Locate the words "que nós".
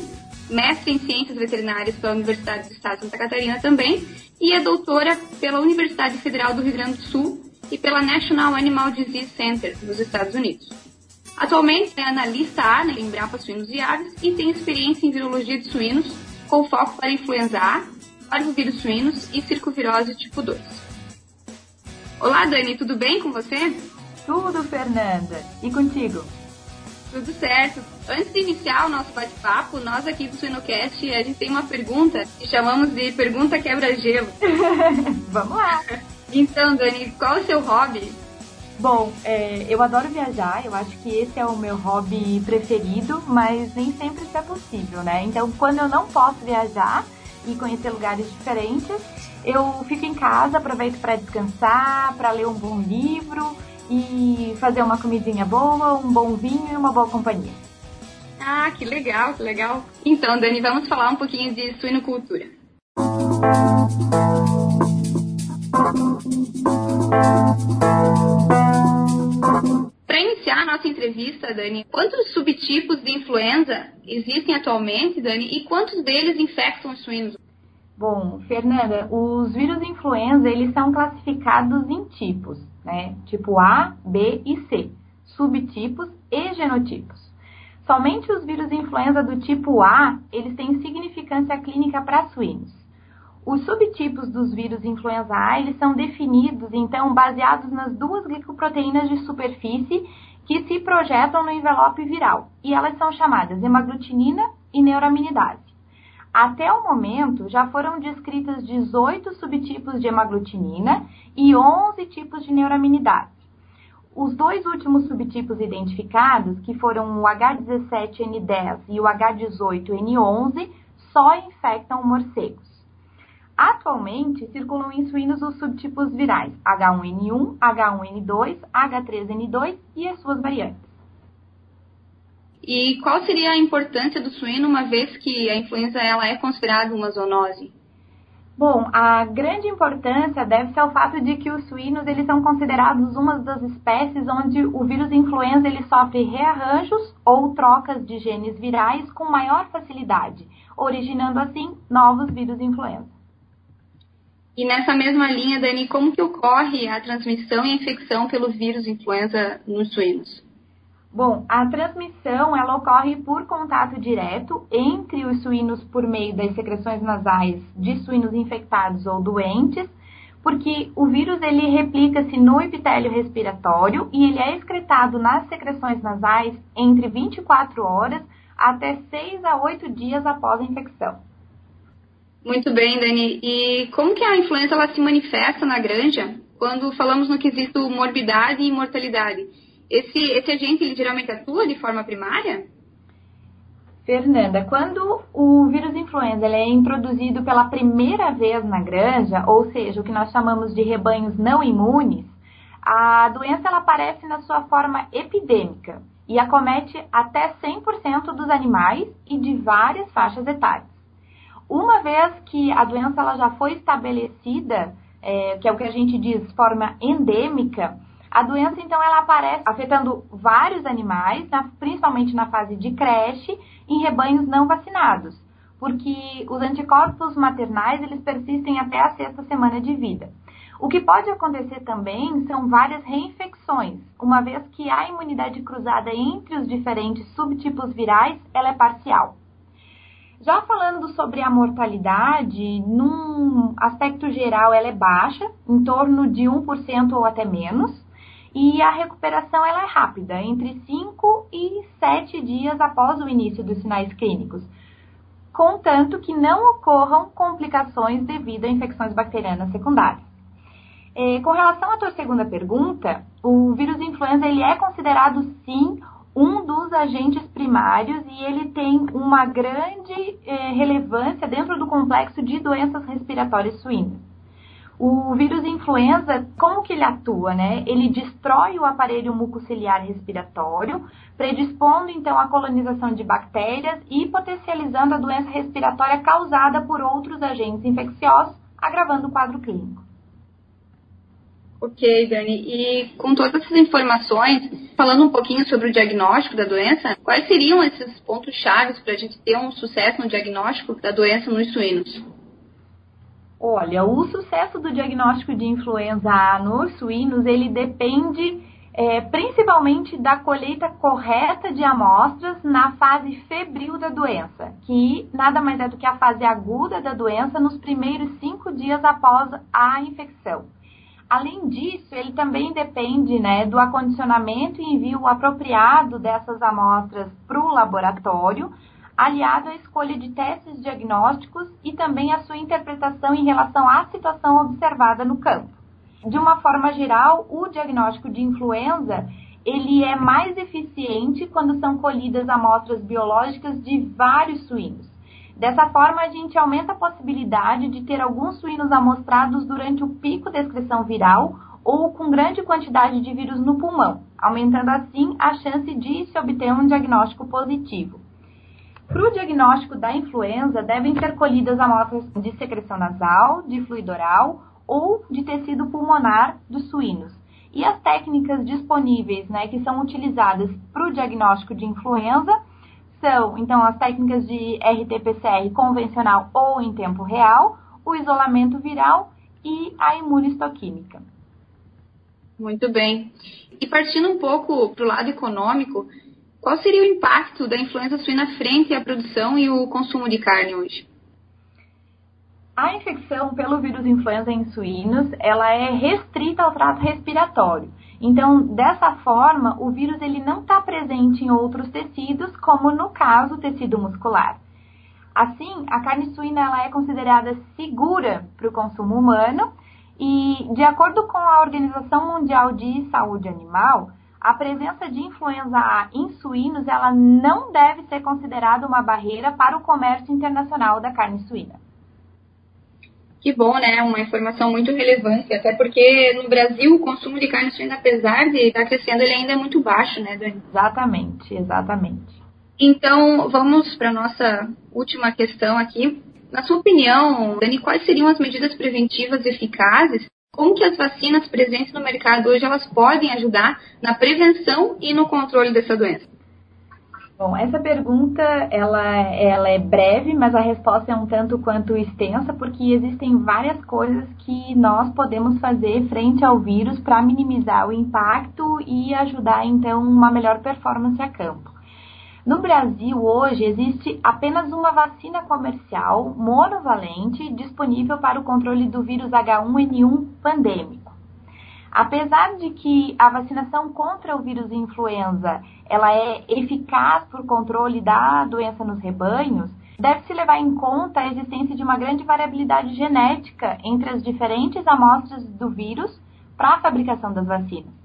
200.05-200.33, 454.41-455.09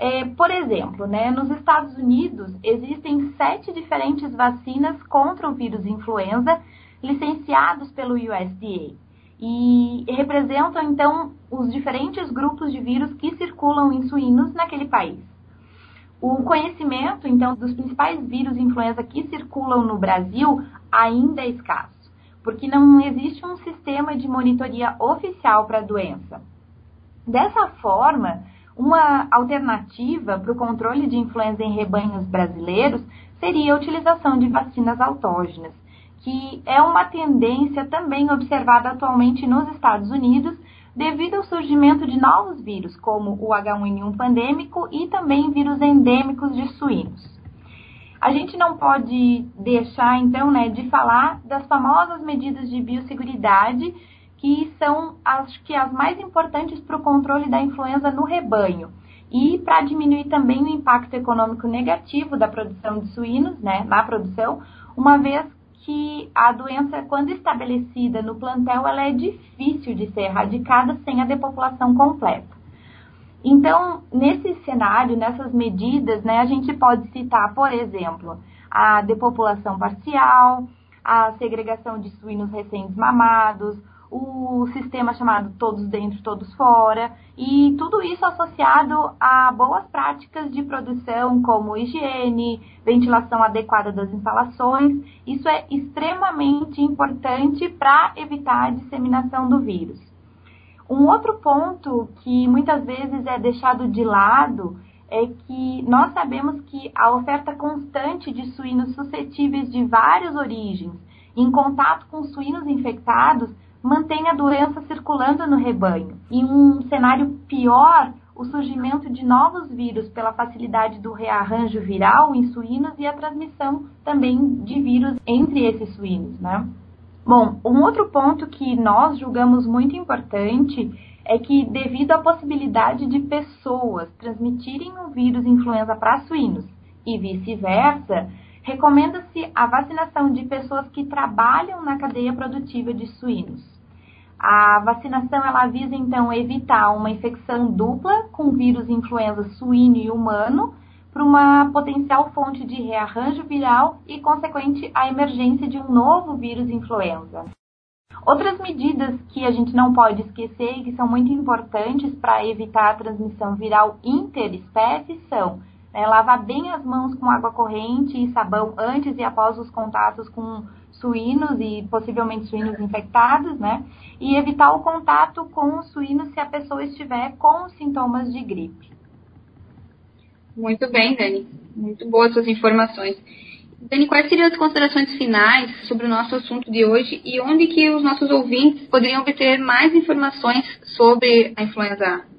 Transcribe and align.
É, 0.00 0.24
por 0.24 0.48
exemplo, 0.48 1.08
né, 1.08 1.28
nos 1.32 1.50
Estados 1.50 1.96
Unidos 1.96 2.54
existem 2.62 3.32
sete 3.32 3.72
diferentes 3.72 4.32
vacinas 4.32 5.02
contra 5.02 5.48
o 5.48 5.54
vírus 5.54 5.84
influenza 5.84 6.60
licenciados 7.02 7.90
pelo 7.90 8.14
USDA 8.14 8.94
e 9.40 10.04
representam 10.08 10.82
então 10.84 11.32
os 11.50 11.72
diferentes 11.72 12.30
grupos 12.30 12.70
de 12.70 12.80
vírus 12.80 13.12
que 13.14 13.34
circulam 13.36 13.92
em 13.92 14.02
suínos 14.08 14.54
naquele 14.54 14.86
país. 14.86 15.18
O 16.20 16.44
conhecimento, 16.44 17.26
então, 17.26 17.56
dos 17.56 17.72
principais 17.72 18.24
vírus 18.24 18.56
influenza 18.56 19.02
que 19.02 19.26
circulam 19.26 19.84
no 19.84 19.98
Brasil 19.98 20.64
ainda 20.92 21.42
é 21.42 21.48
escasso, 21.48 22.12
porque 22.44 22.68
não 22.68 23.00
existe 23.00 23.44
um 23.44 23.56
sistema 23.58 24.16
de 24.16 24.28
monitoria 24.28 24.94
oficial 25.00 25.66
para 25.66 25.78
a 25.78 25.82
doença. 25.82 26.40
Dessa 27.26 27.68
forma, 27.80 28.44
uma 28.78 29.26
alternativa 29.32 30.38
para 30.38 30.52
o 30.52 30.56
controle 30.56 31.08
de 31.08 31.16
influenza 31.16 31.64
em 31.64 31.74
rebanhos 31.74 32.24
brasileiros 32.26 33.02
seria 33.40 33.74
a 33.74 33.76
utilização 33.76 34.38
de 34.38 34.48
vacinas 34.48 35.00
autógenas, 35.00 35.72
que 36.20 36.62
é 36.64 36.80
uma 36.80 37.04
tendência 37.04 37.84
também 37.86 38.30
observada 38.30 38.90
atualmente 38.90 39.46
nos 39.46 39.68
Estados 39.72 40.10
Unidos 40.10 40.56
devido 40.94 41.34
ao 41.34 41.44
surgimento 41.44 42.06
de 42.06 42.18
novos 42.20 42.60
vírus, 42.60 42.96
como 42.96 43.32
o 43.32 43.50
H1N1 43.50 44.16
pandêmico 44.16 44.88
e 44.92 45.08
também 45.08 45.50
vírus 45.50 45.80
endêmicos 45.80 46.54
de 46.54 46.68
suínos. 46.74 47.38
A 48.20 48.32
gente 48.32 48.56
não 48.56 48.76
pode 48.76 49.44
deixar, 49.58 50.18
então, 50.18 50.50
né, 50.50 50.68
de 50.68 50.88
falar 50.88 51.40
das 51.44 51.66
famosas 51.66 52.20
medidas 52.20 52.68
de 52.68 52.80
biosseguridade, 52.80 53.94
que 54.38 54.72
são, 54.78 55.16
acho 55.24 55.62
que, 55.64 55.74
as 55.74 55.92
mais 55.92 56.18
importantes 56.18 56.80
para 56.80 56.96
o 56.96 57.02
controle 57.02 57.48
da 57.50 57.60
influenza 57.60 58.10
no 58.10 58.24
rebanho 58.24 58.90
e 59.30 59.58
para 59.58 59.82
diminuir 59.82 60.24
também 60.24 60.62
o 60.62 60.68
impacto 60.68 61.14
econômico 61.14 61.68
negativo 61.68 62.36
da 62.36 62.48
produção 62.48 63.00
de 63.00 63.08
suínos, 63.08 63.58
né, 63.60 63.84
na 63.84 64.02
produção, 64.02 64.62
uma 64.96 65.18
vez 65.18 65.46
que 65.84 66.30
a 66.34 66.52
doença, 66.52 67.02
quando 67.02 67.30
estabelecida 67.30 68.22
no 68.22 68.34
plantel, 68.36 68.86
ela 68.86 69.02
é 69.02 69.12
difícil 69.12 69.94
de 69.94 70.10
ser 70.12 70.22
erradicada 70.22 70.98
sem 71.04 71.20
a 71.20 71.24
depopulação 71.24 71.94
completa. 71.94 72.56
Então, 73.44 74.02
nesse 74.12 74.54
cenário, 74.64 75.16
nessas 75.16 75.52
medidas, 75.52 76.22
né, 76.24 76.38
a 76.38 76.46
gente 76.46 76.72
pode 76.74 77.08
citar, 77.10 77.54
por 77.54 77.72
exemplo, 77.72 78.38
a 78.70 79.00
depopulação 79.02 79.78
parcial, 79.78 80.64
a 81.04 81.32
segregação 81.38 81.98
de 81.98 82.10
suínos 82.10 82.50
recentes 82.50 82.94
mamados, 82.96 83.78
o 84.10 84.66
sistema 84.72 85.14
chamado 85.14 85.52
Todos 85.58 85.86
Dentro, 85.88 86.22
Todos 86.22 86.52
Fora, 86.54 87.12
e 87.36 87.74
tudo 87.78 88.02
isso 88.02 88.24
associado 88.24 89.12
a 89.20 89.52
boas 89.52 89.86
práticas 89.88 90.50
de 90.50 90.62
produção, 90.62 91.42
como 91.42 91.76
higiene, 91.76 92.60
ventilação 92.84 93.42
adequada 93.42 93.92
das 93.92 94.12
instalações. 94.12 95.04
Isso 95.26 95.48
é 95.48 95.66
extremamente 95.70 96.80
importante 96.80 97.68
para 97.68 98.12
evitar 98.16 98.66
a 98.66 98.70
disseminação 98.70 99.48
do 99.48 99.60
vírus. 99.60 100.00
Um 100.88 101.06
outro 101.06 101.34
ponto 101.34 102.08
que 102.22 102.48
muitas 102.48 102.84
vezes 102.84 103.26
é 103.26 103.38
deixado 103.38 103.86
de 103.88 104.02
lado 104.02 104.78
é 105.10 105.26
que 105.26 105.82
nós 105.88 106.12
sabemos 106.12 106.60
que 106.62 106.90
a 106.94 107.10
oferta 107.14 107.54
constante 107.54 108.32
de 108.32 108.46
suínos 108.52 108.94
suscetíveis 108.94 109.70
de 109.70 109.84
várias 109.84 110.34
origens, 110.34 110.94
em 111.36 111.50
contato 111.50 112.06
com 112.10 112.24
suínos 112.24 112.66
infectados, 112.66 113.54
mantém 113.82 114.28
a 114.28 114.34
doença 114.34 114.80
circulando 114.82 115.46
no 115.46 115.56
rebanho. 115.56 116.16
Em 116.30 116.44
um 116.44 116.82
cenário 116.88 117.38
pior, 117.48 118.12
o 118.34 118.44
surgimento 118.44 119.10
de 119.12 119.24
novos 119.24 119.68
vírus 119.68 120.08
pela 120.10 120.32
facilidade 120.32 121.00
do 121.00 121.12
rearranjo 121.12 121.80
viral 121.80 122.34
em 122.34 122.52
suínos 122.52 122.92
e 122.98 123.06
a 123.06 123.12
transmissão 123.12 123.86
também 124.04 124.62
de 124.64 124.80
vírus 124.80 125.16
entre 125.26 125.66
esses 125.66 125.94
suínos, 125.96 126.38
né? 126.40 126.66
Bom, 127.26 127.60
um 127.64 127.82
outro 127.82 128.08
ponto 128.08 128.46
que 128.46 128.74
nós 128.74 129.18
julgamos 129.18 129.66
muito 129.66 129.94
importante 129.94 130.90
é 131.24 131.38
que, 131.38 131.66
devido 131.66 132.12
à 132.12 132.18
possibilidade 132.18 133.06
de 133.06 133.20
pessoas 133.20 134.08
transmitirem 134.18 134.92
o 135.04 135.08
vírus 135.08 135.44
influenza 135.44 135.94
para 135.94 136.20
suínos 136.20 136.64
e 137.04 137.18
vice-versa, 137.18 138.30
recomenda-se 138.68 139.50
a 139.54 139.66
vacinação 139.66 140.30
de 140.30 140.44
pessoas 140.44 140.86
que 140.90 141.06
trabalham 141.06 141.82
na 141.82 141.96
cadeia 141.96 142.34
produtiva 142.34 142.92
de 142.92 143.06
suínos. 143.06 143.62
A 144.38 144.78
vacinação 144.80 145.42
ela 145.42 145.66
visa 145.66 145.94
então 145.94 146.30
evitar 146.32 146.90
uma 146.90 147.10
infecção 147.10 147.72
dupla 147.72 148.24
com 148.30 148.52
vírus 148.52 148.88
influenza 148.88 149.48
suíno 149.54 149.96
e 149.96 150.10
humano 150.10 150.74
para 151.10 151.24
uma 151.24 151.70
potencial 151.72 152.30
fonte 152.32 152.64
de 152.66 152.74
rearranjo 152.82 153.42
viral 153.44 154.00
e 154.06 154.20
consequente 154.20 154.90
a 154.94 155.08
emergência 155.08 155.66
de 155.66 155.78
um 155.78 155.90
novo 155.90 156.36
vírus 156.36 156.68
influenza. 156.68 157.46
Outras 158.26 158.60
medidas 158.60 159.18
que 159.30 159.46
a 159.46 159.50
gente 159.50 159.74
não 159.74 159.94
pode 159.94 160.20
esquecer 160.20 160.78
e 160.78 160.84
que 160.84 160.94
são 160.94 161.08
muito 161.08 161.32
importantes 161.32 162.14
para 162.16 162.46
evitar 162.46 162.90
a 162.90 162.94
transmissão 162.94 163.56
viral 163.56 163.98
interespécie 164.04 165.18
são 165.30 165.60
né, 165.92 166.06
lavar 166.06 166.44
bem 166.44 166.70
as 166.70 166.84
mãos 166.84 167.14
com 167.14 167.30
água 167.30 167.52
corrente 167.52 168.22
e 168.22 168.30
sabão 168.32 168.74
antes 168.76 169.16
e 169.16 169.22
após 169.22 169.58
os 169.58 169.70
contatos 169.70 170.28
com 170.28 170.64
suínos 170.92 171.58
e 171.60 171.86
possivelmente 171.90 172.46
suínos 172.46 172.78
infectados, 172.78 173.58
né? 173.58 173.84
E 174.20 174.36
evitar 174.36 174.72
o 174.72 174.80
contato 174.80 175.44
com 175.52 175.78
os 175.78 175.90
suínos 175.92 176.32
se 176.32 176.40
a 176.40 176.46
pessoa 176.46 176.84
estiver 176.84 177.36
com 177.38 177.68
sintomas 177.70 178.32
de 178.32 178.40
gripe. 178.42 178.90
Muito 180.56 180.90
bem, 180.90 181.14
Dani. 181.14 181.46
Muito 181.76 182.08
boas 182.08 182.32
suas 182.32 182.48
informações. 182.48 183.16
Dani, 183.80 184.08
quais 184.08 184.28
seriam 184.28 184.48
as 184.48 184.56
considerações 184.56 185.16
finais 185.16 185.86
sobre 185.86 186.06
o 186.06 186.08
nosso 186.08 186.34
assunto 186.34 186.68
de 186.70 186.84
hoje 186.84 187.22
e 187.24 187.40
onde 187.40 187.68
que 187.68 187.88
os 187.90 188.02
nossos 188.02 188.28
ouvintes 188.28 188.88
poderiam 188.88 189.22
obter 189.22 189.56
mais 189.58 189.94
informações 189.94 190.64
sobre 190.96 191.52
a 191.56 191.62
influenza 191.62 192.04
A? 192.04 192.37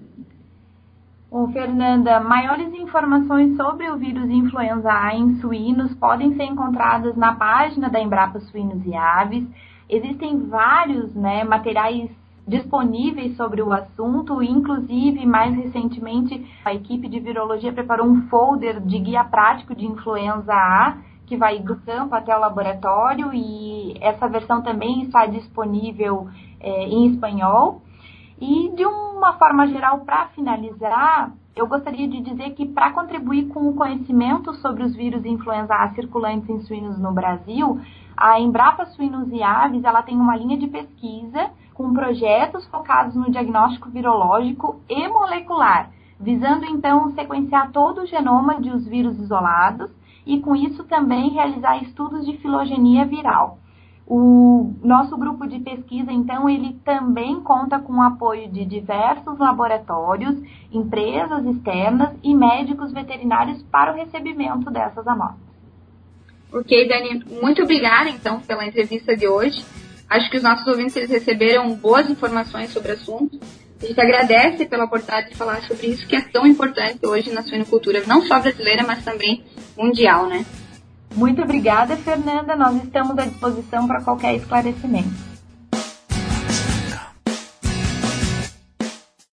Ô, 1.31 1.47
Fernanda, 1.49 2.19
maiores 2.19 2.73
informações 2.73 3.55
sobre 3.55 3.87
o 3.87 3.97
vírus 3.97 4.27
influenza 4.31 4.91
A 4.91 5.13
em 5.13 5.35
suínos 5.35 5.93
podem 5.93 6.33
ser 6.33 6.45
encontradas 6.45 7.15
na 7.15 7.35
página 7.35 7.87
da 7.87 8.01
Embrapa 8.01 8.39
Suínos 8.39 8.83
e 8.83 8.95
Aves. 8.95 9.47
Existem 9.87 10.47
vários 10.47 11.13
né, 11.13 11.43
materiais 11.43 12.09
disponíveis 12.47 13.37
sobre 13.37 13.61
o 13.61 13.71
assunto, 13.71 14.41
inclusive, 14.41 15.23
mais 15.23 15.55
recentemente, 15.55 16.43
a 16.65 16.73
equipe 16.73 17.07
de 17.07 17.19
virologia 17.19 17.71
preparou 17.71 18.07
um 18.07 18.23
folder 18.23 18.79
de 18.81 18.97
guia 18.97 19.23
prático 19.23 19.75
de 19.75 19.85
influenza 19.85 20.51
A, 20.51 20.97
que 21.27 21.37
vai 21.37 21.59
do 21.59 21.75
campo 21.81 22.15
até 22.15 22.35
o 22.35 22.39
laboratório, 22.39 23.29
e 23.35 23.93
essa 24.01 24.27
versão 24.27 24.63
também 24.63 25.03
está 25.03 25.27
disponível 25.27 26.27
é, 26.59 26.85
em 26.85 27.05
espanhol. 27.05 27.83
E 28.41 28.71
de 28.73 28.85
uma 28.85 29.33
forma 29.33 29.67
geral, 29.67 29.99
para 29.99 30.27
finalizar, 30.27 31.33
eu 31.53 31.67
gostaria 31.67 32.07
de 32.07 32.21
dizer 32.21 32.51
que 32.51 32.65
para 32.65 32.91
contribuir 32.91 33.49
com 33.49 33.67
o 33.67 33.75
conhecimento 33.75 34.53
sobre 34.55 34.81
os 34.83 34.95
vírus 34.95 35.25
influenza 35.25 35.75
A 35.75 35.89
circulantes 35.89 36.49
em 36.49 36.61
suínos 36.61 36.97
no 36.97 37.11
Brasil, 37.11 37.81
a 38.15 38.39
Embrapa 38.39 38.85
Suínos 38.85 39.29
e 39.31 39.43
Aves 39.43 39.83
ela 39.83 40.01
tem 40.01 40.15
uma 40.15 40.37
linha 40.37 40.57
de 40.57 40.67
pesquisa 40.67 41.51
com 41.73 41.93
projetos 41.93 42.65
focados 42.67 43.13
no 43.15 43.29
diagnóstico 43.29 43.89
virológico 43.89 44.79
e 44.87 45.07
molecular, 45.09 45.89
visando 46.17 46.65
então 46.65 47.11
sequenciar 47.11 47.71
todo 47.71 48.01
o 48.01 48.05
genoma 48.05 48.61
de 48.61 48.69
os 48.69 48.87
vírus 48.87 49.19
isolados 49.19 49.91
e 50.25 50.39
com 50.39 50.55
isso 50.55 50.85
também 50.85 51.29
realizar 51.29 51.83
estudos 51.83 52.25
de 52.25 52.37
filogenia 52.37 53.05
viral. 53.05 53.57
O 54.09 54.73
nosso 54.83 55.15
grupo 55.15 55.45
de 55.45 55.59
pesquisa, 55.59 56.11
então, 56.11 56.49
ele 56.49 56.79
também 56.83 57.39
conta 57.41 57.77
com 57.77 57.93
o 57.93 58.01
apoio 58.01 58.49
de 58.49 58.65
diversos 58.65 59.37
laboratórios, 59.37 60.35
empresas 60.71 61.45
externas 61.45 62.09
e 62.23 62.33
médicos 62.33 62.91
veterinários 62.91 63.61
para 63.71 63.93
o 63.93 63.95
recebimento 63.95 64.71
dessas 64.71 65.07
amostras. 65.07 65.47
Ok, 66.51 66.87
Dani, 66.87 67.23
muito 67.39 67.61
obrigada, 67.61 68.09
então, 68.09 68.39
pela 68.39 68.65
entrevista 68.65 69.15
de 69.15 69.27
hoje. 69.27 69.63
Acho 70.09 70.27
que 70.31 70.37
os 70.37 70.43
nossos 70.43 70.65
ouvintes 70.65 70.95
eles 70.95 71.11
receberam 71.11 71.75
boas 71.75 72.09
informações 72.09 72.71
sobre 72.71 72.93
o 72.93 72.95
assunto. 72.95 73.39
A 73.79 73.85
gente 73.85 74.01
agradece 74.01 74.65
pela 74.65 74.85
oportunidade 74.85 75.29
de 75.29 75.35
falar 75.35 75.61
sobre 75.61 75.85
isso 75.85 76.07
que 76.07 76.15
é 76.15 76.21
tão 76.21 76.47
importante 76.47 77.05
hoje 77.05 77.31
na 77.31 77.43
suinocultura, 77.43 78.03
não 78.07 78.23
só 78.23 78.39
brasileira, 78.39 78.83
mas 78.87 79.05
também 79.05 79.43
mundial, 79.77 80.25
né? 80.25 80.43
Muito 81.19 81.41
obrigada, 81.41 81.97
Fernanda. 81.97 82.55
Nós 82.55 82.81
estamos 82.81 83.17
à 83.17 83.25
disposição 83.25 83.85
para 83.85 84.01
qualquer 84.01 84.35
esclarecimento. 84.35 85.28